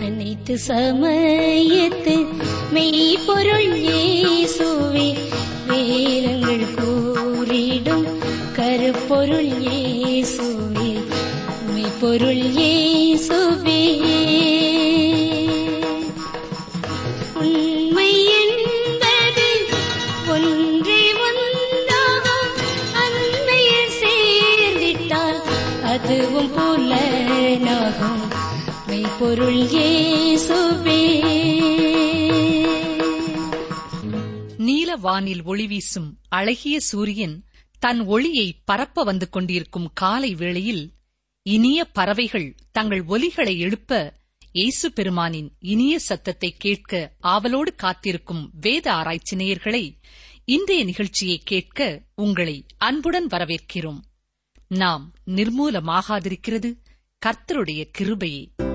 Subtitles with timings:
[0.00, 2.14] அனைத்து சமயத்து
[2.72, 4.73] மெய்ப்பொருள் இயேசுவே
[12.05, 13.83] பொருள் ஏசுவே.
[17.33, 19.65] உண்மை என்பது
[20.27, 21.11] ஒன்றே
[22.93, 25.41] அன்மையில் சேர்ந்திட்டால்
[25.83, 28.23] அதுவும் புலனாகும்.
[34.57, 37.43] நீல வானில் ஒளி வீசும் அழகிய சூரியன்
[37.79, 40.91] தன் ஒளியை பரப்ப வந்து கொண்டிருக்கும் காலை வேளையில்
[41.49, 44.13] இனிய பறவைகள் தங்கள் ஒலிகளை எழுப்ப
[44.51, 49.95] இயேசு பெருமானின் இனிய சத்தத்தை கேட்க ஆவலோடு காத்திருக்கும் வேத ஆராய்ச்சி நேயர்களை
[50.45, 53.99] இன்றைய நிகழ்ச்சியை கேட்க உங்களை அன்புடன் வரவேற்கிறோம்.
[54.67, 56.73] நாம் நிர்மூலமாகாதிருக்கிறது
[57.25, 58.74] கர்த்தருடைய கிருபையே.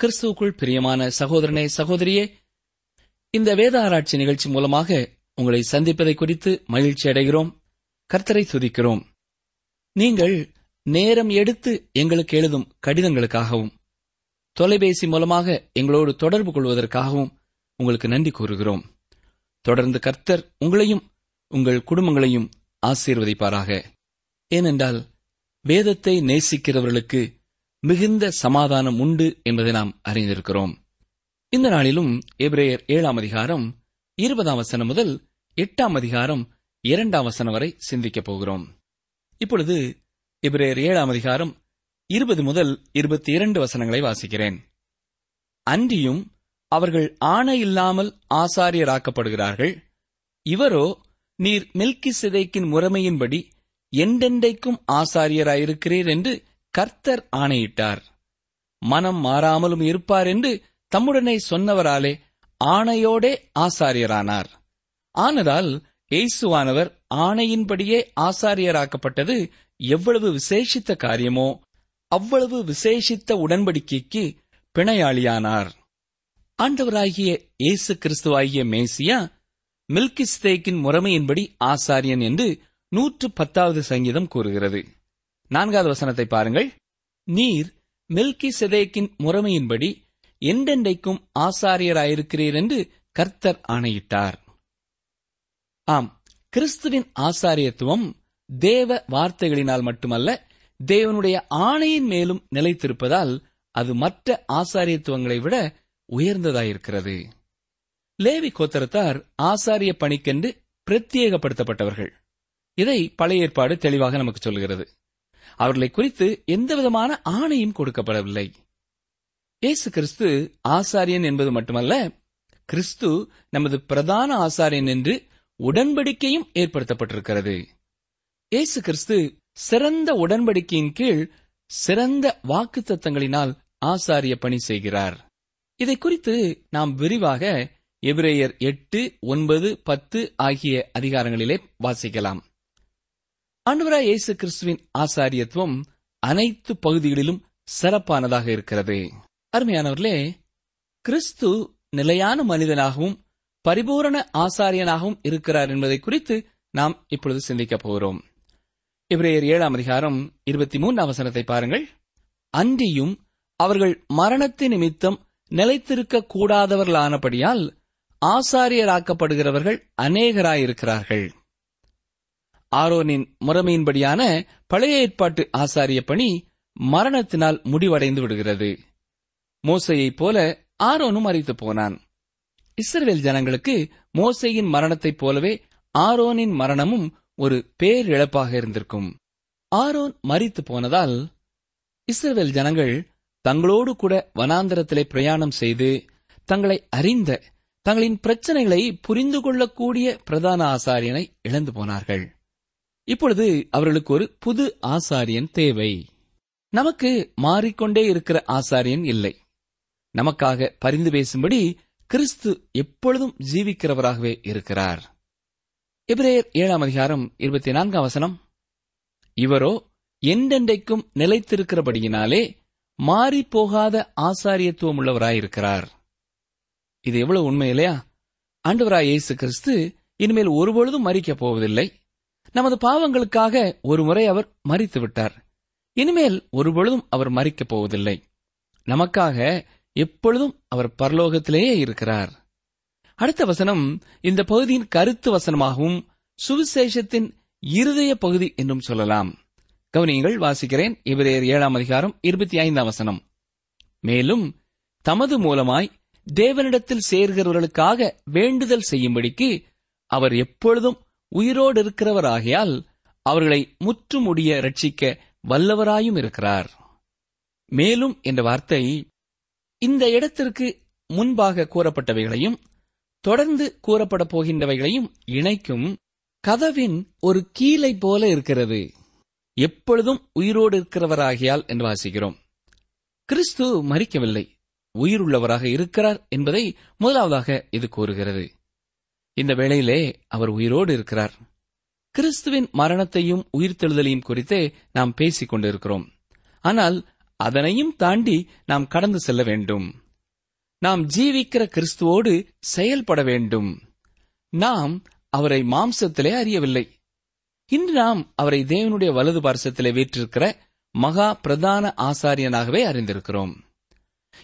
[0.00, 2.32] கிறிஸ்துவுக்குள் பிரியமான சகோதரனே சகோதரியே
[3.30, 7.50] இந்த வேத ஆராய்ச்சி நிகழ்ச்சி மூலமாக உங்களை சந்திப்பதை குறித்து மகிழ்ச்சி அடைகிறோம்
[8.10, 9.02] கர்த்தரை துதிக்கிறோம்.
[9.92, 10.52] நீங்கள்
[10.82, 13.72] நேரம் எடுத்து எங்களுக்கு எழுதும் கடிதங்களுக்காகவும்
[14.52, 17.30] தொலைபேசி மூலமாக எங்களோடு தொடர்பு கொள்வதற்காகவும்
[17.76, 18.82] உங்களுக்கு நன்றி கூறுகிறோம்.
[19.60, 21.04] தொடர்ந்து கர்த்தர் உங்களையும்
[21.48, 22.50] உங்கள் குடும்பங்களையும்
[22.86, 23.84] ஆசீர்வதிப்பாராக.
[24.46, 25.06] ஏனென்றால்
[25.64, 27.39] வேதத்தை நேசிக்கிறவர்களுக்கு
[27.82, 30.74] மிகுந்த சமாதானம் உண்டு என்பதை நாம் அறிந்திருக்கிறோம்.
[31.48, 33.76] இந்த நாளிலும் எபிரேயர் ஏழாம் அதிகாரம்
[34.14, 38.76] இருபதாம் வசனம் முதல் எட்டாம் அதிகாரம் இரண்டாம் வசனம் வரை சிந்திக்கப் போகிறோம்.
[39.38, 39.96] இப்பொழுது
[40.46, 41.56] எபிரேயர் ஏழாம் அதிகாரம்
[42.06, 44.58] இருபது முதல் இருபத்தி இரண்டு வசனங்களை வாசிக்கிறேன்.
[45.62, 46.32] அன்றியும்
[46.68, 49.82] அவர்கள் ஆணை இல்லாமல் ஆசாரியராக்கப்படுகிறார்கள்.
[50.50, 50.94] இவரோ
[51.36, 53.42] நீர் மில்கி சிதைக்கின் முறைமையின்படி
[53.96, 58.02] எண்டெண்டைக்கும் ஆசாரியராயிருக்கிறீர் என்று கர்த்தர் ஆணையிட்டார்.
[58.82, 60.62] மனம் மாறாமலும் இருப்பார் என்று
[60.92, 62.12] தம்முடனே சொன்னவராலே
[62.64, 64.50] ஆணையோடே ஆசாரியரானார்.
[65.14, 65.70] ஆனதால்
[66.10, 69.36] இயேசுவானவர் ஆணையின்படியே ஆசாரியராக்கப்பட்டது
[69.80, 71.48] எவ்வளவு விசேஷித்த காரியமோ
[72.12, 74.22] அவ்வளவு விசேஷித்த உடன்படிக்கைக்கு
[74.78, 75.70] பிணையாளியானார்.
[76.58, 79.18] ஆண்டவராகிய இயேசு கிறிஸ்துவாகிய மேசியா
[79.88, 82.48] மில்கிஸ்தேக்கின் முறைமையின்படி ஆசாரியன் என்று
[82.92, 84.80] நூற்று பத்தாவது சங்கீதம் கூறுகிறது.
[85.50, 86.68] நான்காவது வசனத்தை பாருங்கள்.
[87.24, 87.72] நீர்
[88.14, 89.88] மில்கி செதேக்கின் முறைமையின்படி
[90.40, 94.36] எண்டெண்டைக்கும் ஆசாரியராயிருக்கிறீர் என்று கர்த்தர் ஆணையிட்டார்.
[95.84, 98.12] ஆம் கிறிஸ்துவின் ஆசாரியத்துவம்
[98.58, 100.48] தேவ வார்த்தைகளினால் மட்டுமல்ல
[100.86, 103.44] தேவனுடைய ஆணையின் மேலும் நிலைத்திருப்பதால்
[103.74, 105.56] அது மற்ற ஆசாரியத்துவங்களை விட
[106.12, 107.16] உயர்ந்ததாயிருக்கிறது.
[108.22, 110.48] லேவி கோத்தரத்தார் ஆசாரிய பணிக்கென்று
[110.90, 112.12] பிரத்யேகப்படுத்தப்பட்டவர்கள்.
[112.74, 114.84] இதை பழைய ஏற்பாடு தெளிவாக நமக்கு சொல்கிறது
[115.56, 118.46] அவர்களை குறித்து எந்தவிதமான ஆணையும் கொடுக்கப்படவில்லை.
[119.62, 120.28] இயேசு கிறிஸ்து
[120.68, 121.94] ஆசாரியன் என்பது மட்டுமல்ல
[122.64, 125.14] கிறிஸ்து நமது பிரதான ஆசாரியன் என்று
[125.60, 127.56] உடன்படிக்கையும் ஏற்படுத்தப்பட்டிருக்கிறது.
[128.52, 129.16] இயேசு கிறிஸ்து
[129.52, 131.30] சிறந்த உடன்படிக்கையின் கீழ்
[131.70, 133.52] சிறந்த வாக்குத்தத்தங்களினால்
[133.86, 135.16] ஆசாரிய பணி செய்கிறார்.
[135.80, 136.34] இதை குறித்து
[136.70, 137.44] நாம் விரிவாக
[138.02, 142.40] எபிரேயர் எட்டு ஒன்பது பத்து ஆகிய அதிகாரங்களிலே வாசிக்கலாம்.
[143.68, 145.82] ஆண்டவராய் இயேசு கிறிஸ்துவின் ஆசாரியத்துவம்
[146.18, 149.10] அனைத்து பகுதிகளிலும் சிறப்பானதாக இருக்கிறது.
[149.56, 150.34] அருமையானவர்களே
[151.00, 153.24] கிறிஸ்து நிலையான மனிதனாகவும்
[153.60, 158.24] பரிபூரண ஆசாரியனாகவும் இருக்கிறார் என்பதை குறித்து நாம் இப்பொழுது சிந்திக்கப் போகிறோம்.
[159.14, 161.88] இவரையர் ஏழாம் அதிகாரம் இருபத்தி மூன்று அவசரத்தை பாருங்கள்.
[162.50, 163.26] அன்றியும்
[163.56, 167.76] அவர்கள் மரணத்து நிமித்தம் நிலைத்திருக்க கூடாதவர்களானபடியால்
[168.26, 171.28] ஆசாரியராக்கப்படுகிறவர்கள் அநேகராயிருக்கிறார்கள்.
[172.76, 178.78] ஆரோனின் முறைமையின்படியான பழைய ஏற்பாட்டு ஆசாரிய பணி மரணத்தினால் முடிவடைந்து விடுகிறது.
[179.66, 182.00] மோசையைப் போல ஆரோனும் மறித்து போனான்.
[182.74, 185.62] இஸ்ரேல் ஜனங்களுக்கு மோசையின் மரணத்தைப் போலவே
[185.98, 189.16] ஆரோனின் மரணமும் ஒரு பேரிழப்பாக இருந்திருக்கும்.
[189.68, 191.28] ஆரோன் மறித்து போனதால்
[192.04, 193.08] இஸ்ரேல் ஜனங்கள்
[193.48, 196.04] தங்களோடு கூட வனாந்தரத்திலே பிரயாணம் செய்து
[196.44, 197.42] தங்களை அறிந்த
[197.82, 202.39] தங்களின் பிரச்சனைகளை புரிந்து கொள்ளக்கூடிய பிரதான ஆசாரியனை இழந்து போனார்கள்.
[203.10, 206.06] இப்பொழுது அவர்களுக்கு ஒரு புது ஆசாரியன் தேவை.
[206.68, 209.36] நமக்கு மாறிக்கொண்டே இருக்கிற ஆசாரியன் இல்லை.
[210.18, 211.76] நமக்காக பரிந்து பேசும்படி
[212.06, 215.16] கிறிஸ்து எப்பொழுதும் ஜீவிக்கிறவராகவே இருக்கிறார்.
[216.12, 218.40] எபிரேயர் ஏழாம் அதிகாரம் இருபத்தி நான்காம் வசனம்.
[219.40, 219.86] இவரோ
[220.26, 222.56] எண்டெண்டைக்கும் நிலைத்திருக்கிறபடியினாலே
[222.94, 225.86] மாறிப் போகாத ஆசாரியத்துவம் உள்ளவராயிருக்கிறார்
[227.00, 228.06] இது எவ்வளவு உண்மை இல்லையா?
[228.68, 231.99] ஆண்டவராய் இயேசு கிறிஸ்து இனிமேல் ஒருபொழுதும் மறிக்கப் போவதில்லை.
[232.52, 235.48] நமது பாவங்களுக்காக ஒரு முறை அவர் மறித்து விட்டார்
[235.92, 238.22] இனிமேல் ஒருபொழுதும் அவர் மறிக்கப் போவதில்லை.
[238.86, 242.48] நமக்காக எப்பொழுதும் அவர் பரலோகத்திலேயே இருக்கிறார்.
[243.14, 246.06] அடுத்த வசனம் இந்த பகுதியின் கருத்து வசனமாகவும்
[246.48, 249.38] சுவிசேஷத்தின் இருதய பகுதி என்றும் சொல்லலாம்.
[249.96, 251.00] கவனியங்கள் வாசிக்கிறேன்.
[251.04, 253.22] இவரேர் ஏழாம் அதிகாரம் இருபத்தி ஐந்தாம் வசனம்.
[254.00, 254.60] மேலும்
[255.02, 255.90] தமது மூலமாய்
[256.32, 259.62] தேவனிடத்தில் சேர்கிறவர்களுக்காக வேண்டுதல் செய்யும்படிக்கு
[260.06, 260.98] அவர் எப்பொழுதும்
[261.34, 262.84] உயிரோடு இருக்கிறவராகையால்
[263.22, 265.18] அவர்களை முற்றுமுடிய ரட்சிக்க
[265.48, 266.70] வல்லவராயும் இருக்கிறார்.
[267.68, 269.08] மேலும் என்ற வார்த்தை
[269.78, 272.56] இந்த இடத்திற்கு முன்பாக கூறப்பட்டவைகளையும்
[273.20, 275.96] தொடர்ந்து கூறப்பட போகின்றவைகளையும் இணைக்கும்
[276.40, 278.92] கதவின் ஒரு கீலை போல இருக்கிறது.
[279.60, 282.36] எப்பொழுதும் உயிரோடு இருக்கிறவராகியால் என்று வாசிக்கிறோம்.
[283.24, 284.50] கிறிஸ்து மறிக்கவில்லை
[284.98, 288.50] உயிருள்ளவராக இருக்கிறார் என்பதை முதலாவதாக இது கூறுகிறது.
[289.40, 291.32] இந்த வேளையிலே அவர் உயிரோடு இருக்கிறார்.
[292.10, 296.06] கிறிஸ்துவின் மரணத்தையும் உயிர்த்தெழுதலையும் குறித்தே நாம் பேசிக் கொண்டிருக்கிறோம்.
[296.60, 296.96] ஆனால்
[297.36, 299.86] அதனையும் தாண்டி நாம் கடந்து செல்ல வேண்டும்.
[300.78, 303.80] நாம் ஜீவிக்கிற கிறிஸ்துவோடு செயல்பட வேண்டும்.
[304.48, 306.84] நாம் அவரை மாம்சத்திலே அறியவில்லை.
[307.66, 310.54] இன்று நாம் அவரை தேவனுடைய வலது பார்சத்திலே வீற்றிருக்கிற
[310.90, 313.54] மகா பிரதான ஆசாரியனாகவே அறிந்திருக்கிறோம்.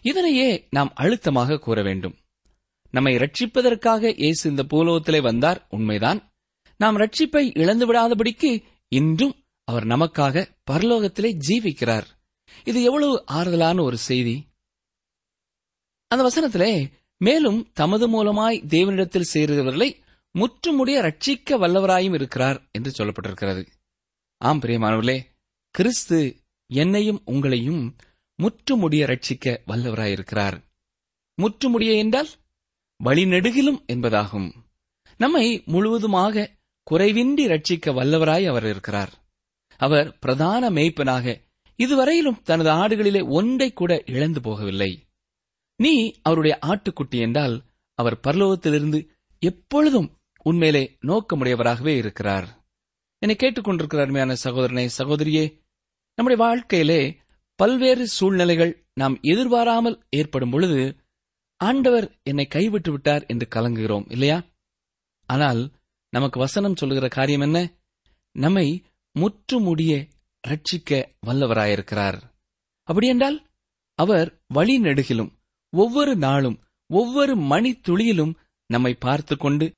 [0.03, 2.15] இதனையே நாம் அழுத்தமாக கூற வேண்டும்.
[2.97, 5.67] நம்மை ரட்சிப்பதற்காக இயேசு இந்த பூலோகத்திலே வந்தார்.
[5.71, 6.33] உண்மைதான்.
[6.77, 9.35] நாம் ரட்சிப்பை இழந்து விடாதபடிக்கு இன்றும்
[9.65, 12.07] அவர் நமக்காக பரலோகத்திலே ஜீவிக்கிறார்.
[12.65, 14.47] இது எவ்வளவு ஆறுதலான ஒரு செய்தி.
[16.07, 19.91] அந்த வசனத்திலே மேலும் தமது மூலமாய் தேவனிடத்தில் சேருகிறவர்களை
[20.39, 23.67] முற்றுமுடிய ரட்சிக்க வல்லவராயும் இருக்கிறார் என்று சொல்லப்பட்டிருக்கிறது.
[24.37, 25.19] ஆம் பிரியமானவர்களே
[25.71, 26.37] கிறிஸ்து
[26.67, 27.95] என்னையும் உங்களையும்
[28.43, 30.59] முற்றுமுடிய ரட்சிக்க வல்லவராயிருக்கிறார்.
[31.43, 32.29] முற்றுமுடிய என்றால்
[33.05, 34.49] வழிநெடுகிலும் என்பதாகும்.
[35.17, 36.51] நம்மை முழுவதுமாக
[36.91, 39.13] குறைவின்றி ரட்சிக்க வல்லவராய் அவர் இருக்கிறார்.
[39.77, 41.35] அவர் பிரதான மேய்ப்பனாக
[41.77, 44.91] இதுவரையிலும் தனது ஆடுகளிலே ஒன்றை கூட இழந்து போகவில்லை.
[45.77, 47.63] நீ அவருடைய ஆட்டுக்குட்டி என்றால்
[47.95, 50.09] அவர் பரலோகத்திலிருந்து எப்பொழுதும்
[50.45, 52.65] உன்மேலே நோக்கமுடையவராகவே இருக்கிறார்.
[53.19, 55.45] என்னை கேட்டுக்கொண்டிருக்கிற அருமையான சகோதரனே சகோதரியே
[56.15, 57.01] நம்முடைய வாழ்க்கையிலே
[57.55, 60.97] பல்வேறு சூழ்நிலைகள் நாம் எதிர்பாராமல் ஏற்படும் பொழுது
[61.57, 64.45] ஆண்டவர் என்னை கைவிட்டு விட்டார் என்று கலங்குகிறோம் இல்லையா?
[65.27, 65.71] ஆனால்
[66.11, 67.73] நமக்கு வசனம் சொல்லுகிற காரியம் என்ன?
[68.33, 68.85] நம்மை
[69.15, 70.09] முற்றுமுடிய
[70.49, 72.19] ரட்சிக்க வல்லவராயிருக்கிறார்.
[72.83, 73.47] அப்படியென்றால்
[73.95, 75.33] அவர் வழி நெடுகிலும்
[75.71, 78.35] ஒவ்வொரு நாளும் ஒவ்வொரு மணி துளியிலும்
[78.67, 79.75] நம்மை பார்த்து கொண்டு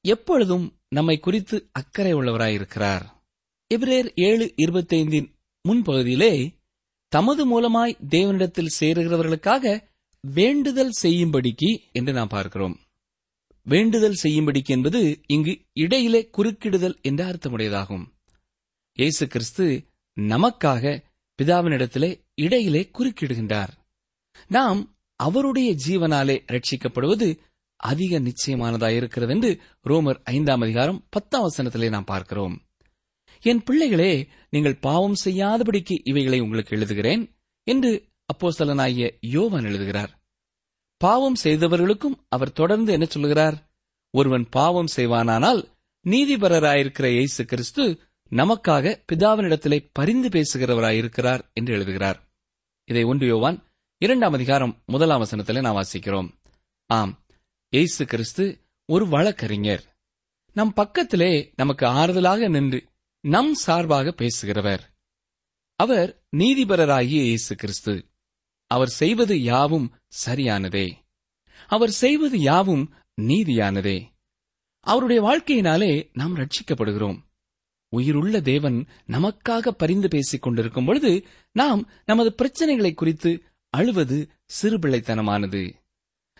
[0.00, 3.04] எப்பொழுதும் நம்மை குறித்து அக்கறை உள்ளவராயிருக்கிறார்.
[3.74, 5.34] எபிரேர் ஏழு இருபத்தைந்தின்
[5.68, 6.56] முன்பகுதியிலே
[7.08, 9.92] தமது மூலமாய் தேவனிடத்தில் சேருகிறவர்களுக்காக
[10.24, 12.80] வேண்டுதல் செய்யும்படிக்கு என்று நாம் பார்க்கிறோம்.
[13.62, 18.04] வேண்டுதல் செய்யும்படிக்கு என்பது இங்கு இடையிலே குறுக்கிடுதல் என்ற அர்த்தமுடையதாகும்.
[18.92, 19.86] இயேசு கிறிஸ்து
[20.20, 21.02] நமக்காக
[21.42, 23.68] பிதாவினிடத்திலே இடையிலே குறுக்கிடுகின்றார்.
[24.48, 27.38] நாம் அவருடைய ஜீவனாலே ரட்சிக்கப்படுவது
[27.76, 32.64] அதிக நிச்சயமானதாயிருக்கிறது என்று ரோமர் ஐந்தாம் அதிகாரம் பத்தாம் வசனத்திலே நாம் பார்க்கிறோம்.
[33.40, 37.30] என் பிள்ளைகளே நீங்கள் பாவம் செய்யாதபடிக்கு இவைகளை உங்களுக்கு எழுதுகிறேன்
[37.62, 40.22] என்று அப்போஸ்தலனாகிய யோவன் எழுதுகிறார்
[40.96, 43.56] பாவம் செய்தவர்களுக்கும் அவர் தொடர்ந்து என்ன சொல்லுகிறார்?
[44.10, 45.60] ஒருவன் பாவம் செய்வானானால்
[46.06, 48.00] நீதிபரராயிருக்கிற இயேசு கிறிஸ்து
[48.30, 52.28] நமக்காக பிதாவினிடத்திலே பரிந்து பேசுகிறவராயிருக்கிறார் என்று எழுதுகிறார்.
[52.84, 53.64] இதை ஒன்று யோவான்
[53.98, 56.30] இரண்டாம் அதிகாரம் முதலாம் வசனத்திலே நாம் வாசிக்கிறோம்.
[56.86, 57.24] ஆம்
[57.68, 59.84] இயேசு கிறிஸ்து ஒரு வழக்கறிஞர்.
[60.52, 62.88] நம் பக்கத்திலே நமக்கு ஆறுதலாக நின்று
[63.20, 64.80] நம் சார்பாக பேசுகிறவர்.
[65.76, 68.13] அவர் நீதிபரராகிய இயேசு கிறிஸ்து
[68.66, 69.94] அவர் செய்வது யாவும்
[70.26, 70.92] சரியானதே.
[71.68, 74.04] அவர் செய்வது யாவும் நீதியானதே.
[74.80, 77.22] அவருடைய வாழ்க்கையினாலே நாம் ரட்சிக்கப்படுகிறோம்.
[77.88, 84.30] உயிருள்ள தேவன் நமக்காக பரிந்து பேசிக் கொண்டிருக்கும் பொழுது நாம் நமது பிரச்சனைகளை குறித்து அழுவது
[84.62, 85.72] சிறுபிள்ளைத்தனமானது.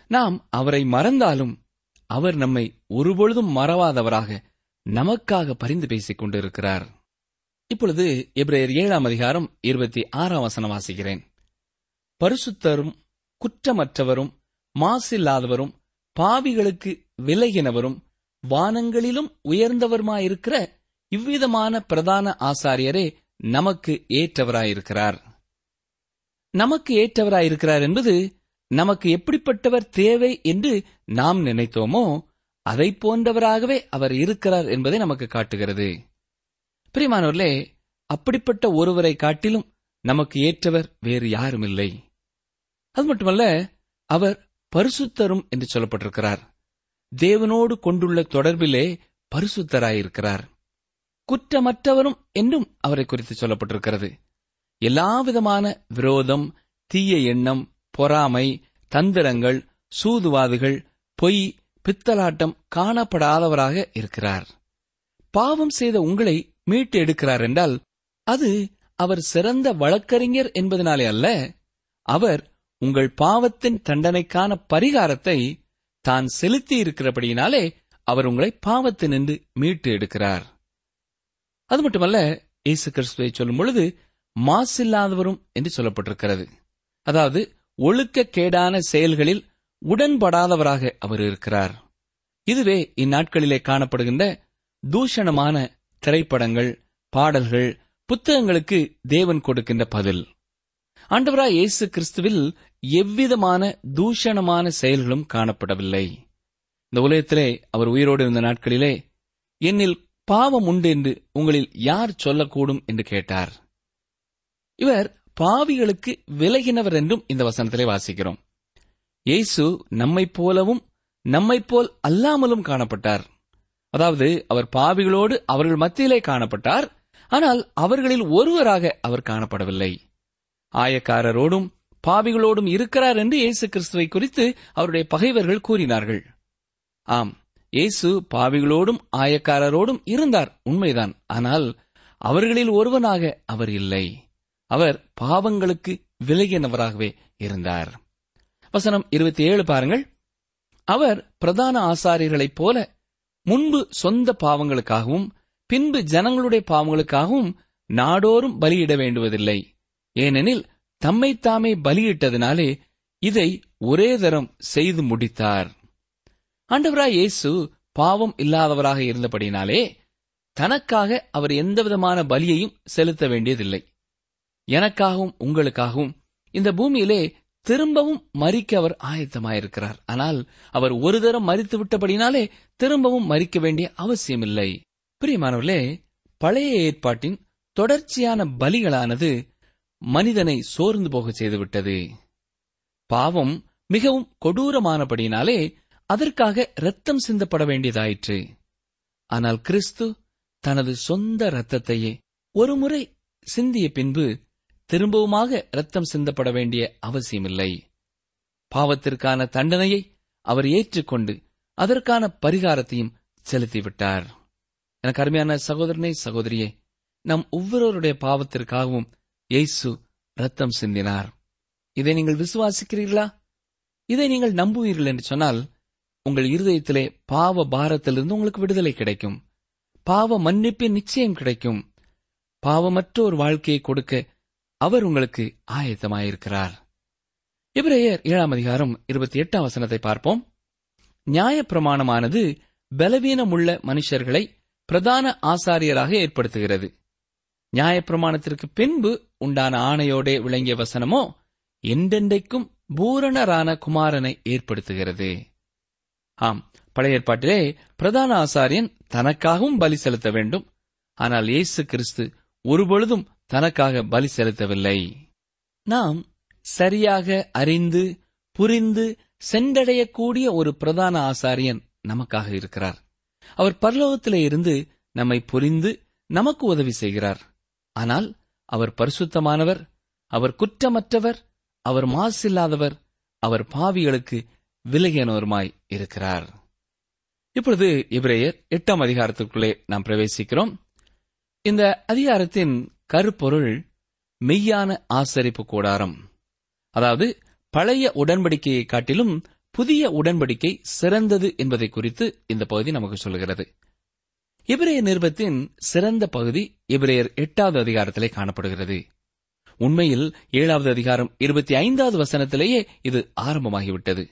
[0.07, 1.61] நாம் அவரை மறந்தாலும்
[2.05, 4.43] அவர் நம்மை ஒருபொழுதும் மறவாதவராக
[4.89, 7.03] நமக்காக பரிந்து பேசிக் கொண்டிருக்கிறார்.
[7.67, 11.33] இப்பொழுது எப்ரேயர் ஏழாம் அதிகாரம் இருபத்தி ஆறாம் வசனம் வாசிக்கிறேன்.
[12.21, 12.93] பரிசுத்தரும்
[13.41, 14.31] குற்றமற்றவரும்
[14.75, 15.73] மாசில்லாதவரும்
[16.15, 17.97] பாவிகளுக்கு விலகினவரும்
[18.43, 20.55] வானங்களிலும் உயர்ந்தவருமாயிருக்கிற
[21.11, 25.17] இவ்விதமான பிரதான ஆசாரியரே நமக்கு ஏற்றவராயிருக்கிறார்.
[26.49, 32.21] நமக்கு ஏற்றவராயிருக்கிறார் என்பது நமக்கு எப்படிப்பட்டவர் தேவை என்று நாம் நினைத்தோமோ
[32.61, 35.89] அதை போன்றவராகவே அவர் இருக்கிறார் என்பதை நமக்கு காட்டுகிறது.
[36.95, 37.51] பிரிமானவர்களே
[38.09, 39.65] அப்படிப்பட்ட ஒருவரை காட்டிலும்
[40.01, 41.89] நமக்கு ஏற்றவர் வேறு யாரும் இல்லை
[42.95, 43.69] அது மட்டுமல்ல
[44.05, 46.41] அவர் பரிசுத்தரும் என்று சொல்லப்பட்டிருக்கிறார்.
[47.11, 48.85] தேவனோடு கொண்டுள்ள தொடர்பிலே
[49.31, 50.43] பரிசுத்தராயிருக்கிறார்.
[51.29, 54.09] குற்றமற்றவரும் என்றும் அவரை குறித்து சொல்லப்பட்டிருக்கிறது.
[54.81, 56.45] எல்லாவிதமான விரோதம்
[56.85, 59.59] தீய எண்ணம் பொறாமை தந்திரங்கள்
[60.03, 60.77] சூதுவாதுகள்
[61.15, 64.47] பொய் பித்தலாட்டம் காணப்படாதவராக இருக்கிறார்.
[65.33, 67.75] பாவம் செய்த உங்களை மீட்டு எடுக்கிறார் என்றால்
[68.27, 68.49] அது
[68.99, 71.27] அவர் சிறந்த வழக்கறிஞர் என்பதனாலே அல்ல
[72.01, 72.41] அவர்
[72.77, 75.63] உங்கள் பாவத்தின் தண்டனைக்கான பரிகாரத்தை
[76.01, 80.43] தான் செலுத்தி இருக்கிறபடியினாலே அவர் உங்களை பாவத்தினின்று மீட்டு எடுக்கிறார்.
[81.65, 83.99] அது மட்டுமல்ல இயேசு கிறிஸ்துவை சொல்லும் பொழுது
[84.39, 86.47] மாசில்லாதவரும் என்று சொல்லப்பட்டிருக்கிறது.
[87.01, 89.45] அதாவது ஒழுக்க கேடான செயல்களில்
[89.81, 91.73] உடன்படாதவராக அவர் இருக்கிறார்.
[92.43, 94.41] இதுவே இந்நாட்களிலே காணப்படுகின்ற
[94.91, 97.79] தூஷணமான திரைப்படங்கள் பாடல்கள்
[98.09, 100.34] புத்தகங்களுக்கு தேவன் கொடுக்கின்ற பதில்.
[101.09, 106.05] ஆண்டவராய் இயேசு கிறிஸ்துவில் எவ்விதமான தூஷணமான செயல்களும் காணப்படவில்லை.
[106.89, 109.05] இந்த உலகத்திலே அவர் உயிரோடு இருந்த நாட்களிலே
[109.65, 112.85] என்னில் பாவம் உண்டு என்று உங்களில் யார் சொல்லக்கூடும்?
[112.85, 113.51] என்று கேட்டார்.
[114.75, 118.37] இவர் பாவிகளுக்கு விலகினவர் என்றும் இந்த வசனத்திலே வாசிக்கிறோம்.
[119.23, 120.85] இயேசு நம்மைப் போலவும்
[121.21, 123.23] நம்மைப் போல் அல்லாமலும் காணப்பட்டார்.
[123.89, 126.89] அதாவது அவர் பாவிகளோடு அவர்கள் மத்தியிலே காணப்பட்டார்
[127.27, 130.04] ஆனால் அவர்களில் ஒருவராக அவர் காணப்படவில்லை.
[130.75, 131.69] ஆயக்காரரோடும்
[132.07, 136.25] பாவிகளோடும் இருக்கிறார் என்று இயேசு கிறிஸ்துவை குறித்து அவருடைய பகைவர்கள் கூறினார்கள்.
[137.03, 137.37] ஆம்
[137.69, 141.13] இயேசு பாவிகளோடும் ஆயக்காரரோடும் இருந்தார் உண்மைதான்.
[141.27, 141.79] ஆனால்
[142.17, 144.29] அவர்களில் ஒருவனாக அவர் இல்லை.
[144.65, 147.99] அவர் பாவங்களுக்கு விலகினவராகவே இருந்தார்.
[148.71, 150.07] வசனம் இருபத்தி ஏழு பாருங்கள்.
[150.83, 152.95] அவர் பிரதான ஆசாரியர்களைப் போல
[153.43, 155.29] முன்பு சொந்த பாவங்களுக்காகவும்
[155.65, 157.53] பின்பு ஜனங்களுடைய பாவங்களுக்காகவும்
[157.85, 159.74] நாடோறும் பலியிட வேண்டுவதில்லை.
[160.15, 160.63] ஏனெனில்
[161.01, 162.69] தம்மைத்தாமே பலியிட்டதினாலே
[163.21, 165.69] இதை ஒரே தரம் செய்து முடித்தார்.
[166.71, 167.49] ஆண்டவராய் இயேசு
[167.91, 169.81] பாவம் இல்லாதவராக இருந்தபடினாலே
[170.57, 173.81] தனக்காக அவர் எந்தவிதமான பலியையும் செலுத்த வேண்டியதில்லை.
[174.67, 176.13] எனக்காகவும் உங்களுக்காகவும்
[176.51, 177.21] இந்த பூமியிலே
[177.61, 179.97] திரும்பவும் மறிக்க அவர் ஆயத்தமாயிருக்கிறார்.
[180.05, 180.39] ஆனால்
[180.71, 182.43] அவர் ஒரு தரம் மறித்து விட்டபடினாலே
[182.75, 184.69] திரும்பவும் மறிக்க வேண்டிய அவசியமில்லை.
[185.21, 185.81] பிரியமானவர்களே
[186.41, 187.37] பழைய ஏற்பாட்டின்
[187.77, 189.29] தொடர்ச்சியான பலிகளானது
[190.05, 192.09] மனிதனை சோர்ந்து போக செய்துவிட்டது.
[193.05, 198.47] பாவம் மிகவும் கொடூரமானபடினாலே அதற்காக இரத்தம் சிந்தப்பட வேண்டியதாயிற்று.
[199.25, 200.15] ஆனால் கிறிஸ்து
[200.59, 202.17] தனது சொந்த இரத்தத்தையே
[202.51, 204.39] ஒருமுறை சிந்திய பின்பு
[204.85, 207.91] திரும்பவுமாக இரத்தம் சிந்தப்பட வேண்டிய அவசியமில்லை.
[208.75, 210.01] பாவத்திற்கான தண்டனையை
[210.41, 211.41] அவர் ஏற்றுக்கொண்டு
[211.73, 213.13] அதற்கான பரிகாரத்தையும்
[213.51, 214.25] செலுத்திவிட்டார்.
[214.99, 216.67] எனக்கு அருமையான சகோதரனே சகோதரியே
[217.21, 219.07] நம் ஒவ்வொருவருடைய பாவத்திற்காகவும்
[219.47, 219.99] இயேசு
[220.33, 221.27] ரத்தம் சிந்தினார்.
[221.93, 223.41] இதை நீங்கள் விசுவாசிக்கிறீர்களா?
[224.05, 225.69] இதை நீங்கள் நம்புவீர்கள் என்று சொன்னால்
[226.23, 229.47] உங்கள் இருதயத்திலே பாவ பாரத்திலிருந்து உங்களுக்கு விடுதலை கிடைக்கும்.
[230.03, 231.93] பாவ மன்னிப்பின் நிச்சயம் கிடைக்கும்.
[232.67, 234.25] பாவமற்ற ஒரு வாழ்க்கையை கொடுக்க
[234.77, 236.71] அவர் உங்களுக்கு ஆயத்தமாயிருக்கிறார்.
[237.73, 240.53] இப்ரேயர் ஏழாம் அதிகாரம் இருபத்தி எட்டாம் வசனத்தை பார்ப்போம்.
[241.31, 242.59] நியாயப்பிரமாணமானது
[242.97, 244.55] பலவீனமுள்ள மனுஷர்களை
[244.85, 246.99] பிரதான ஆசாரியராக ஏற்படுத்துகிறது.
[247.75, 251.21] நியாயப்பிரமாணத்திற்கு பின்பு உண்டான ஆணையோடே விளங்கிய வசனமோ
[251.83, 255.29] என்றென்றைக்கும் பூரணரான குமாரனை ஏற்படுத்துகிறது.
[256.37, 256.61] ஆம்
[256.95, 257.59] பழைய ஏற்பாட்டிலே
[257.95, 260.65] பிரதான ஆசாரியன் தனக்காகவும் பலி செலுத்த வேண்டும்.
[261.17, 262.23] ஆனால் இயேசு கிறிஸ்து
[262.65, 264.99] ஒருபொழுதும் தனக்காக பலி செலுத்தவில்லை.
[265.87, 266.19] நாம்
[266.65, 268.03] சரியாக அறிந்து
[268.51, 269.05] புரிந்து
[269.51, 272.97] சென்றடையக்கூடிய ஒரு பிரதான ஆசாரியன் நமக்காக இருக்கிறார்.
[273.55, 274.75] அவர் பரலோகத்திலே இருந்து
[275.15, 275.91] நம்மை புரிந்து
[276.29, 277.41] நமக்கு உதவி செய்கிறார்.
[277.95, 278.27] ஆனால்
[278.65, 279.81] அவர் பரிசுத்தமானவர்
[280.27, 281.39] அவர் குற்றமற்றவர்
[281.81, 282.95] அவர் மாசில்லாதவர்
[283.39, 284.45] அவர் பாவிகளுக்கு
[284.91, 286.63] விலகியனோருமாய் இருக்கிறார்.
[287.51, 290.73] இப்பொழுது இப்ரேயர் எட்டாம் அதிகாரத்திற்குள்ளே நாம் பிரவேசிக்கிறோம்.
[291.61, 293.85] இந்த அதிகாரத்தின் கருப்பொருள்
[294.45, 296.29] மெய்யான ஆசரிப்பு கூடாரம்.
[296.89, 297.37] அதாவது
[297.69, 303.75] பழைய உடன்படிக்கையை காட்டிலும் புதிய உடன்படிக்கை சிறந்தது என்பதை குறித்து இந்த பகுதி நமக்கு சொல்கிறது.
[304.67, 309.05] இபிரேய நிருபத்தின் சிறந்த பகுதி இபிரேயர் எட்டாவது அதிகாரத்திலே காணப்படுகிறது.
[309.77, 314.29] உண்மையில் ஏழாவது அதிகாரம் இருபத்தி ஐந்தாவது வசனத்திலேயே இது ஆரம்பமாகிவிட்டது.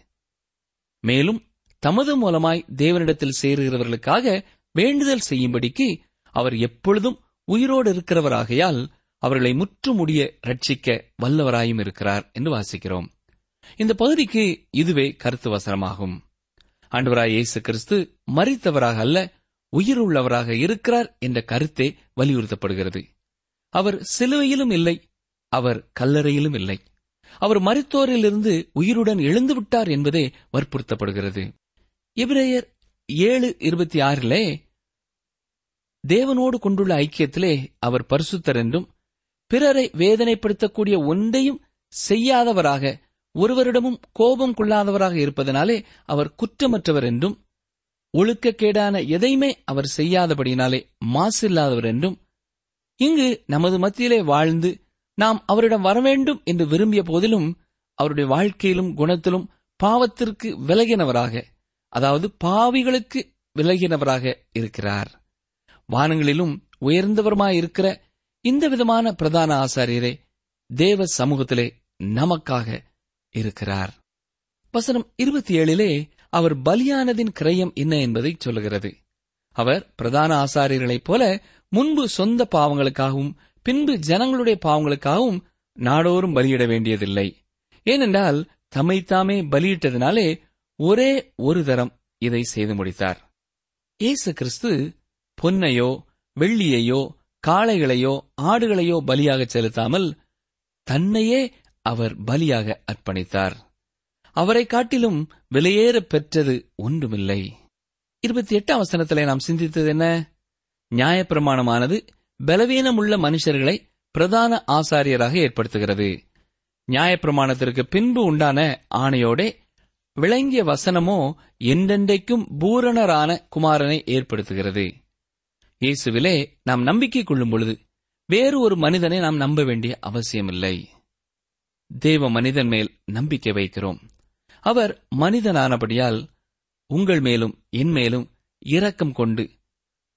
[0.99, 1.43] மேலும்
[1.79, 5.99] தமது மூலமாய் தேவனிடத்தில் சேருகிறவர்களுக்காக வேண்டுதல் செய்யும்படிக்கு
[6.31, 13.07] அவர் எப்பொழுதும் உயிரோடு இருக்கிறவராகையால் அவர்களை முற்றுமுடிய ரட்சிக்க வல்லவராயும் இருக்கிறார் என்று வாசிக்கிறோம்.
[13.75, 16.17] இந்த பகுதிக்கு இதுவே கருத்து வசனமாகும்.
[16.91, 19.41] ஆண்டவராய் இயேசு கிறிஸ்து மறித்தவராக அல்ல
[19.73, 21.87] உயிருள்ளவராக இருக்கிறார் என்ற கருத்தே
[22.21, 23.01] வலியுறுத்தப்படுகிறது.
[23.73, 24.95] அவர் சிலுவையிலும் இல்லை
[25.51, 26.77] அவர் கல்லறையிலும் இல்லை.
[27.41, 31.43] அவர் மருத்துவரிலிருந்து உயிருடன் எழுந்து விட்டார் என்பதே வற்புறுத்தப்படுகிறது.
[32.17, 32.67] இப்ரேயர்
[33.29, 34.43] ஏழு இருபத்தி ஆறிலே
[36.03, 38.87] தேவனோடு கொண்டுள்ள ஐக்கியத்திலே அவர் பரிசுத்தர் என்றும்
[39.51, 41.59] பிறரை வேதனைப்படுத்தக்கூடிய ஒன்றையும்
[41.93, 42.93] செய்யாதவராக
[43.35, 47.35] ஒருவரிடமும் கோபம் கொள்ளாதவராக இருப்பதனாலே அவர் குற்றமற்றவர் என்றும்
[48.17, 52.17] ஒழுக்கக்கேடான எதையுமே அவர் செய்யாதபடியினாலே மாசில்லாதவர் என்றும்
[52.95, 57.61] இங்கு நமது மத்தியிலே வாழ்ந்து நாம் அவரிடம் வரவேண்டும் என்று விரும்பிய போதிலும்
[57.93, 59.47] அவருடைய வாழ்க்கையிலும் குணத்திலும்
[59.83, 61.43] பாவத்திற்கு விலகினவராக
[61.89, 63.21] அதாவது பாவிகளுக்கு
[63.59, 65.25] விலகினவராக இருக்கிறார்.
[65.91, 67.99] வானங்களிலும் உயர்ந்தவருமாயிருக்கிற
[68.41, 70.19] இந்த விதமான பிரதான ஆசாரியரே
[70.65, 71.71] தேவ சமூகத்திலே
[72.03, 72.79] நமக்காக
[73.29, 73.93] இருக்கிறார்.
[74.71, 78.89] வசனம் இருபத்தி ஏழிலே அவர் பலியானதின் கிரயம் என்ன என்பதை சொல்லுகிறது.
[79.55, 81.23] அவர் பிரதான ஆசாரியர்களைப் போல
[81.71, 83.33] முன்பு சொந்த பாவங்களுக்காகவும்
[83.65, 85.39] பின்பு ஜனங்களுடைய பாவங்களுக்காகவும்
[85.77, 87.27] நாடோறும் பலியிட வேண்டியதில்லை.
[87.85, 88.39] ஏனென்றால்
[88.75, 90.27] தம்மைத்தாமே பலியிட்டதினாலே
[90.79, 91.11] ஒரே
[91.47, 91.91] ஒரு தரம்
[92.21, 93.19] இதை செய்து முடித்தார்.
[93.99, 94.71] இயேசு கிறிஸ்து
[95.37, 95.89] பொன்னையோ
[96.37, 97.01] வெள்ளியையோ
[97.43, 100.07] காளைகளையோ ஆடுகளையோ பலியாக செலுத்தாமல்
[100.87, 101.41] தன்னையே
[101.85, 103.55] அவர் பலியாக அர்ப்பணித்தார்.
[104.33, 107.53] அவரை காட்டிலும் விலையேற பெற்றது ஒன்றுமில்லை.
[108.19, 110.33] இருபத்தி எட்டாம் வசனத்திலே நாம் சிந்தித்தது என்ன?
[110.95, 112.07] நியாயப்பிரமாணமானது
[112.45, 113.75] பலவீனமுள்ள மனுஷர்களை
[114.11, 116.19] பிரதான ஆசாரியராக ஏற்படுத்துகிறது.
[116.91, 119.55] நியாயப்பிரமாணத்திற்கு பின்பு உண்டான ஆணையோடே
[120.13, 124.93] விளங்கிய வசனமோ என்றென்றைக்கும் பூரணரான குமாரனை ஏற்படுத்துகிறது.
[125.79, 127.79] இயேசுவிலே நாம் நம்பிக்கை கொள்ளும் பொழுது
[128.25, 130.89] வேறு ஒரு மனிதனை நாம் நம்ப வேண்டிய அவசியமில்லை.
[131.99, 133.99] தேவ மனிதன் மேல் நம்பிக்கை வைக்கிறோம்.
[134.63, 136.19] அவர் மனிதனானபடியால்
[136.89, 138.25] உங்கள் மேலும் என் மேலும்
[138.65, 139.43] இரக்கம் கொண்டு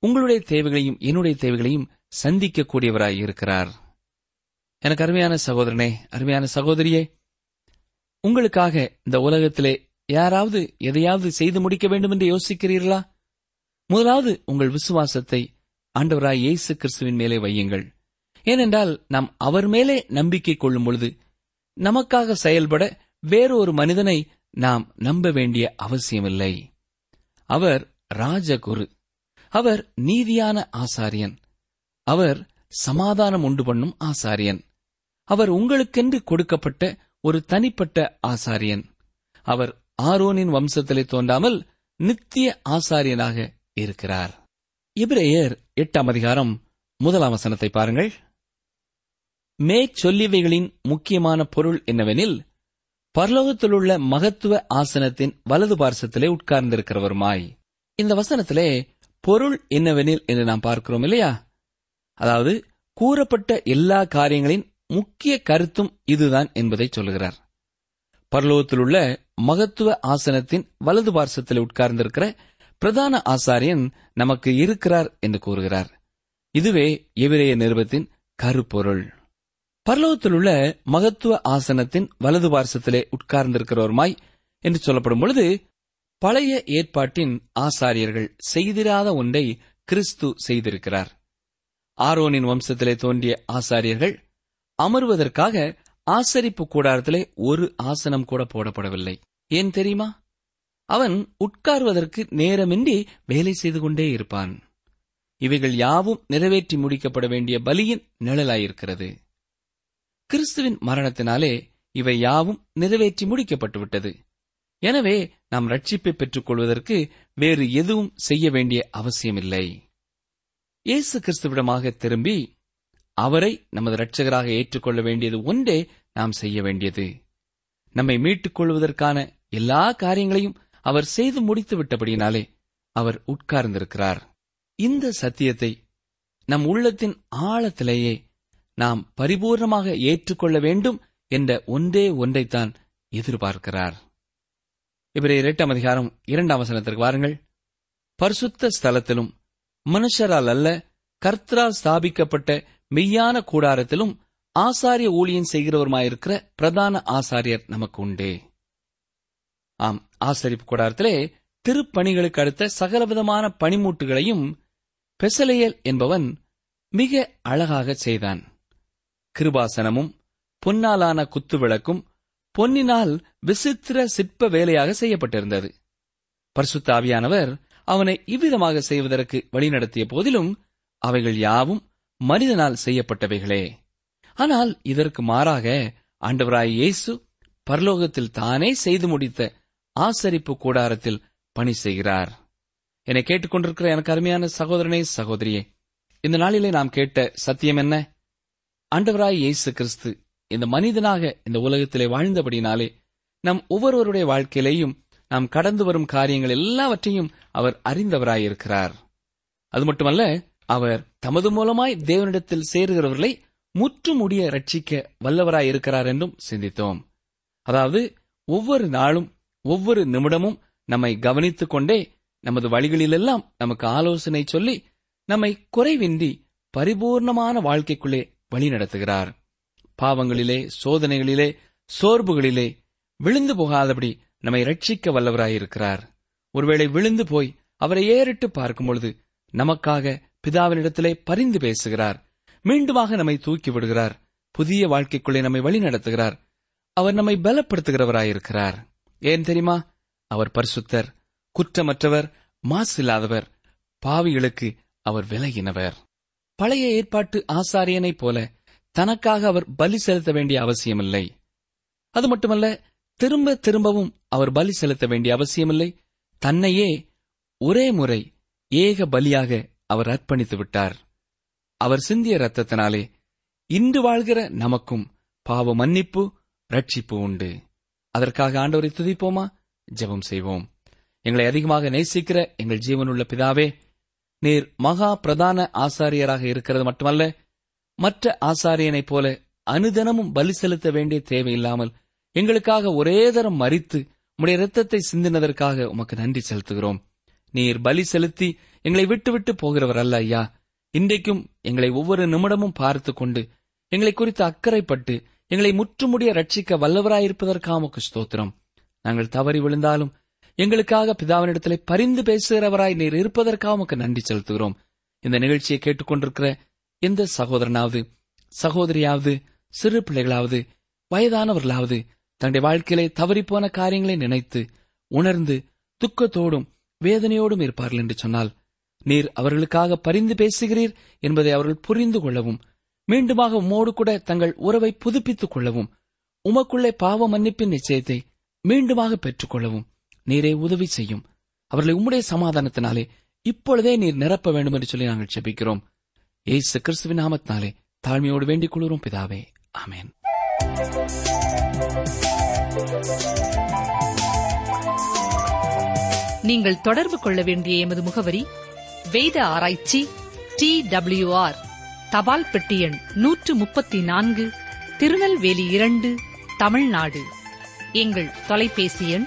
[0.02, 1.88] உங்களுடைய தேவைகளையும் என்னுடைய தேவைகளையும்
[2.22, 3.70] சந்திக்கக்கூடியவராய் இருக்கிறார்.
[4.82, 7.02] எனக்கு அருமையான சகோதரனே அருமையான சகோதரியே
[8.24, 9.74] உங்களுக்காக இந்த உலகத்திலே
[10.08, 13.00] யாராவது எதையாவது செய்து முடிக்க வேண்டும் என்று யோசிக்கிறீர்களா?
[13.90, 15.40] முதலாவது உங்கள் விசுவாசத்தை
[15.94, 17.84] ஆண்டவராய் இயேசு கிறிஸ்துவின் மேலே வையுங்கள்.
[18.46, 21.08] ஏனென்றால் நாம் அவர் மேலே நம்பிக்கை கொள்ளும் பொழுது
[21.76, 22.84] நமக்காக செயல்பட
[23.22, 24.16] வேறொரு மனிதனை
[24.50, 26.72] நாம் நம்ப வேண்டிய அவசியமில்லை.
[27.44, 28.90] அவர் ராஜகுரு.
[29.48, 31.36] அவர் நீதியான ஆசாரியன்.
[32.02, 34.62] அவர் சமாதானம் உண்டு பண்ணும் ஆசாரியன்.
[35.24, 38.84] அவர் உங்களுக்கென்று கொடுக்கப்பட்ட ஒரு தனிப்பட்ட ஆசாரியன்.
[39.42, 44.44] அவர் ஆரோனின் வம்சத்திலே தோன்றாமல் நித்திய ஆசாரியனாக இருக்கிறார்.
[45.00, 46.62] இப்ரேயர் எட்டாம் அதிகாரம்
[46.96, 48.12] முதலாம் வசனத்தை பாருங்கள்.
[49.62, 52.46] மேற்சொல்லிவைகளின் முக்கியமான பொருள் என்னவெனில்
[53.16, 57.56] பரலோகத்திலுள்ள மகத்துவ ஆசனத்தின் வலது பார்சத்திலே உட்கார்ந்திருக்கிறவருமாய்.
[57.94, 58.88] இந்த வசனத்திலே
[59.20, 61.48] பொருள் என்னவெனில் என்று நாம் பார்க்கிறோம் இல்லையா?
[62.14, 67.50] அதாவது கூறப்பட்ட எல்லா காரியங்களின் முக்கிய கருத்தும் இதுதான் என்பதை சொல்லுகிறார்.
[68.36, 72.36] பரலோகத்திலுள்ள மகத்துவ ஆசனத்தின் வலது பார்சத்தில் உட்கார்ந்திருக்கிற
[72.78, 76.02] பிரதான ஆசாரியன் நமக்கு இருக்கிறார் என்று கூறுகிறார்.
[76.50, 79.14] இதுவே எவிரேய நிருபத்தின் கருப்பொருள்.
[79.86, 84.16] பரலோகத்திலுள்ள மகத்துவ ஆசனத்தின் வலது பார்சத்திலே உட்கார்ந்திருக்கிறவருமாய்
[84.58, 85.66] என்று சொல்லப்படும் பொழுது
[86.18, 91.10] பழைய ஏற்பாட்டின் ஆசாரியர்கள் செய்திராத ஒன்றை கிறிஸ்து செய்திருக்கிறார்.
[91.98, 94.22] ஆரோனின் வம்சத்திலே தோன்றிய ஆசாரியர்கள்
[94.82, 95.76] அமர்வதற்காக
[96.10, 99.20] ஆசரிப்பு கூடாரத்திலே ஒரு ஆசனம் கூட போடப்படவில்லை.
[99.46, 100.22] ஏன் தெரியுமா?
[100.84, 104.62] அவன் உட்கார்வதற்கு நேரமின்றி வேலை செய்து கொண்டே இருப்பான்.
[105.36, 109.24] இவைகள் யாவும் நிறைவேற்றி முடிக்கப்பட வேண்டிய பலியின் நிழலாயிருக்கிறது.
[110.26, 114.14] கிறிஸ்துவின் மரணத்தினாலே இவை யாவும் நிறைவேற்றி முடிக்கப்பட்டுவிட்டது.
[114.78, 119.82] எனவே நாம் ரட்சிப்பை பெற்றுக் கொள்வதற்கு வேறு எதுவும் செய்ய வேண்டிய அவசியமில்லை.
[120.82, 122.58] இயேசு கிறிஸ்துவிடமாக திரும்பி
[123.12, 127.06] அவரை நமது இரட்சகராக ஏற்றுக்கொள்ள வேண்டியது ஒன்றே நாம் செய்ய வேண்டியது.
[127.92, 132.42] நம்மை மீட்டுக் கொள்வதற்கான எல்லா காரியங்களையும் அவர் செய்து முடித்து விட்டபடியினாலே
[132.92, 134.20] அவர் உட்கார்ந்திருக்கிறார்.
[134.74, 135.70] இந்த சத்தியத்தை
[136.44, 138.25] நம் உள்ளத்தின் ஆழத்திலேயே
[138.78, 142.74] நாம் பரிபூர்ணமாக ஏற்றுக்கொள்ள வேண்டும் என்ற ஒன்றே ஒன்றைத்தான்
[143.16, 143.92] எதிர்பார்க்கிறார்.
[145.12, 147.42] இவரே இரண்டாம் அதிகாரம் இரண்டாம் வசனத்திற்கு வாருங்கள்.
[148.14, 149.30] பரிசுத்த ஸ்தலத்திலும்
[149.90, 150.86] மனுஷரால் அல்ல
[151.24, 154.18] கர்த்தரால் ஸ்தாபிக்கப்பட்ட மெய்யான கூடாரத்திலும்
[154.58, 158.42] ஆசாரிய ஊழியன் செய்கிறவருமாயிருக்கிற பிரதான ஆசாரியர் நமக்கு உண்டே.
[159.76, 161.32] ஆம் ஆசரிப்பு கூடாரத்திலே
[161.68, 164.44] திருப்பணிகளுக்கு அடுத்த சகலவிதமான பணிமூட்டுகளையும்
[165.20, 166.38] பெசலையல் என்பவன்
[166.88, 168.55] மிக அழகாக செய்தான்.
[169.38, 170.10] கிருபாசனமும்
[170.62, 172.04] பொன்னாலான குத்துவிளக்கும்
[172.54, 175.68] பொன்னினால் விசித்திர சிற்ப வேலையாக செய்யப்பட்டிருந்தது.
[176.56, 177.50] பர்சுத்தாவியானவர்
[177.88, 180.50] அவனை இவ்விதமாக செய்வதற்கு வழிநடத்திய போதிலும்
[181.02, 181.82] அவைகள் யாவும்
[182.20, 183.62] மனிதனால் செய்யப்பட்டவைகளே.
[184.38, 185.66] ஆனால் இதற்கு மாறாக
[186.22, 187.12] ஆண்டவராய் இயேசு
[187.66, 189.40] பரலோகத்தில் தானே செய்து முடித்த
[189.96, 191.22] ஆசரிப்பு கூடாரத்தில்
[191.56, 192.30] பணி செய்கிறார்.
[193.08, 195.62] என்னை கேட்டுக்கொண்டிருக்கிற எனக்கு அருமையான சகோதரனே சகோதரியே
[196.24, 197.94] இந்த நாளிலே நாம் கேட்ட சத்தியம் என்ன?
[198.94, 200.10] ஆண்டவராய் இயேசு கிறிஸ்து
[200.48, 202.92] இந்த மனிதனாக இந்த உலகத்திலே வாழ்ந்தபடினாலே
[203.40, 204.94] நம் ஒவ்வொருவருடைய வாழ்க்கையிலேயும்
[205.28, 208.92] நாம் கடந்து வரும் காரியங்கள் எல்லாவற்றையும் அவர் அறிந்தவராயிருக்கிறார்.
[209.68, 213.32] அது மட்டுமல்ல அவர் தமது மூலமாய் தேவனிடத்தில் சேருகிறவர்களை
[213.74, 217.00] முற்றுமுடிய ரட்சிக்க வல்லவராயிருக்கிறார் என்றும் சிந்தித்தோம்.
[217.62, 219.28] அதாவது ஒவ்வொரு நாளும்
[219.64, 221.98] ஒவ்வொரு நிமிடமும் நம்மை கவனித்துக் கொண்டே
[222.44, 224.84] நமது வழிகளிலெல்லாம் நமக்கு ஆலோசனை சொல்லி
[225.28, 226.30] நம்மை குறைவின்றி
[226.74, 228.22] பரிபூர்ணமான வாழ்க்கைக்குள்ளே
[228.54, 229.32] வழிநடத்துகிறார்
[230.02, 231.56] பாவங்களிலே சோதனைகளிலே
[232.00, 232.78] சோர்வுகளிலே
[233.16, 236.02] விழுந்து போகாதபடி நம்மை ரட்சிக்க வல்லவராயிருக்கிறார்.
[236.50, 239.16] ஒருவேளை விழுந்து போய் அவரை ஏறிட்டு பார்க்கும் பொழுது
[239.52, 242.30] நமக்காக பிதாவினிடத்திலே பரிந்து பேசுகிறார்.
[242.64, 244.20] மீண்டுமாக நம்மை தூக்கி விடுகிறார்.
[244.50, 246.38] புதிய வாழ்க்கைக்குள்ளே நம்மை வழிநடத்துகிறார்
[246.92, 248.86] அவர் நம்மை பலப்படுத்துகிறவராயிருக்கிறார்.
[249.18, 249.94] ஏன் தெரியுமா?
[250.26, 251.14] அவர் பரிசுத்தர்
[251.52, 252.32] குற்றமற்றவர்
[252.68, 253.46] மாசில்லாதவர்
[254.06, 256.04] பாவிகளுக்கு அவர் விலகினவர்
[256.56, 258.50] பழைய ஏற்பாட்டு ஆசாரியனைப் போல
[258.90, 261.36] தனக்காக அவர் பலி செலுத்த வேண்டிய அவசியமில்லை.
[262.10, 262.82] அது மட்டுமல்ல
[263.14, 265.98] திரும்ப திரும்பவும் அவர் பலி செலுத்த வேண்டிய அவசியமில்லை.
[266.38, 267.08] தன்னையே
[267.58, 268.34] ஒரே முறை
[268.68, 270.96] ஏக பலியாக அவர் அர்ப்பணித்து விட்டார்.
[271.76, 273.10] அவர் சிந்திய ரத்தத்தினாலே
[273.66, 276.32] இன்று வாழ்கிற நமக்கும் பாவ மன்னிப்பு
[276.72, 277.60] ரட்சிப்பு உண்டு.
[278.10, 279.48] அதற்காக ஆண்டவரை துதிப்போமா?
[279.94, 280.70] ஜெபம் செய்வோம்.
[281.20, 283.74] எங்களை அதிகமாக நேசிக்கிற எங்கள் ஜீவனுள்ள பிதாவே
[284.38, 287.24] நீர் மகா பிரதான ஆசாரியராக இருக்கிறது மட்டுமல்ல
[287.98, 289.26] மற்ற ஆசாரியனைப் போல
[289.70, 291.92] அனுதினமும் பலி செலுத்த வேண்டிய தேவையில்லாமல்
[292.36, 293.98] எங்களுக்காக ஒரே தரம் மறித்து
[294.38, 296.98] உம்முடைய இரத்தத்தை சிந்தினதற்காக உமக்கு நன்றி செலுத்துகிறோம்.
[297.50, 300.42] நீர் பலி செலுத்தி எங்களை விட்டுவிட்டு போகிறவர் அல்ல ஐயா.
[300.90, 303.48] இன்றைக்கும் எங்களை ஒவ்வொரு நிமிடமும் பார்த்து கொண்டு
[303.92, 305.14] எங்களை குறித்து அக்கறைப்பட்டு
[305.46, 308.52] எங்களை முற்றுமுடிய ரட்சிக்க வல்லவராயிருப்பதற்காக உமக்கு ஸ்தோத்திரம்.
[309.02, 310.14] நாங்கள் தவறி விழுந்தாலும்
[310.58, 314.76] எங்களுக்காக பிதாவினிடத்திலே பரிந்து பேசுகிறவராய் நீர் இருப்பதற்காக உமக்கு நன்றி செலுத்துகிறோம்.
[315.24, 316.46] இந்த நிகழ்ச்சியை கேட்டுக்கொண்டிருக்கிற
[317.02, 318.00] எந்த சகோதரனாவது
[318.52, 319.32] சகோதரியாவது
[319.74, 320.58] சிறு பிள்ளைகளாவது
[321.10, 321.98] வயதானவர்களாவது
[322.40, 324.60] தன்னுடைய வாழ்க்கையிலே தவறிப்போன காரியங்களை நினைத்து
[325.10, 325.56] உணர்ந்து
[326.00, 326.66] துக்கத்தோடும்
[327.00, 328.50] வேதனையோடும் இருப்பார்கள் என்று சொன்னால்
[329.06, 332.60] நீர் அவர்களுக்காக பரிந்து பேசுகிறீர் என்பதை அவர்கள் புரிந்து கொள்ளவும்
[333.08, 335.90] மீண்டுமாக உம்மோடு கூட தங்கள் உறவை புதுப்பித்துக் கொள்ளவும்
[336.44, 338.18] உமக்குள்ளே பாவ மன்னிப்பின் நிச்சயத்தை
[338.64, 339.86] மீண்டுமாக பெற்றுக்கொள்ளவும்
[340.26, 341.24] நீரே உதவி செய்யும்.
[341.66, 343.08] அவர்களை உம்முடைய சமாதானத்தினாலே
[343.42, 345.80] இப்பொழுதே நீர் நிரப்ப வேண்டும் என்று சொல்லி நாங்கள் செபிக்கிறோம்
[346.42, 347.74] ஏசு கிறிஸ்துவின் நாமத்தினாலே
[348.08, 349.44] தாழ்மையோடு வேண்டிக் கொள்கிறோம் பிதாவே.
[349.78, 350.14] ஆமேன்.
[356.42, 358.46] நீங்கள் தொடர்பு கொள்ள வேண்டிய எமது முகவரி
[359.10, 360.08] வேத ஆராய்ச்சி
[360.56, 361.56] டி டபிள்யூ ஆர்
[362.10, 364.52] தபால் பெட்டி எண் நூற்று முப்பத்தி நான்கு
[364.98, 366.16] திருநெல்வேலி இரண்டு
[366.58, 367.22] தமிழ்நாடு.
[367.92, 369.26] எங்கள் தொலைபேசி எண்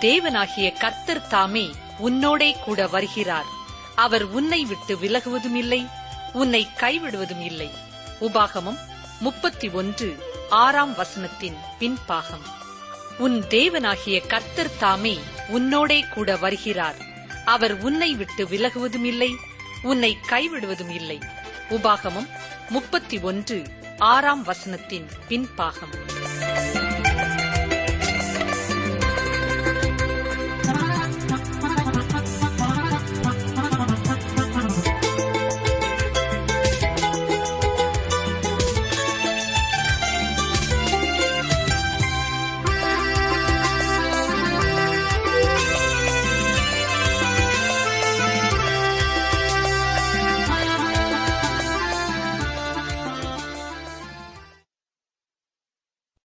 [0.00, 3.44] தேவனாகிய கர்த்தர் தாமே உன்னோடே கூட வருகிறார்.
[3.94, 5.86] அவர் உன்னை விட்டு விலகுவதும் இல்லை
[6.32, 7.70] உன்னை கைவிடுவதும் இல்லை.
[8.20, 8.78] உபாகமம்
[9.20, 12.46] முப்பத்தி ஒன்று ஆறாம் வசனத்தின் பின்பாகம்.
[13.18, 16.96] உன் தேவனாகிய கர்த்தர் தாமே உன்னோடே கூட வருகிறார்.
[17.44, 19.34] அவர் உன்னை விட்டு விலகுவதும் இல்லை
[19.82, 21.18] உன்னை கைவிடுவதும் இல்லை.
[21.70, 22.28] உபாகமம்
[22.68, 23.62] முப்பத்தி ஒன்று
[23.98, 26.87] ஆறாம் வசனத்தின் பின்பாகம்.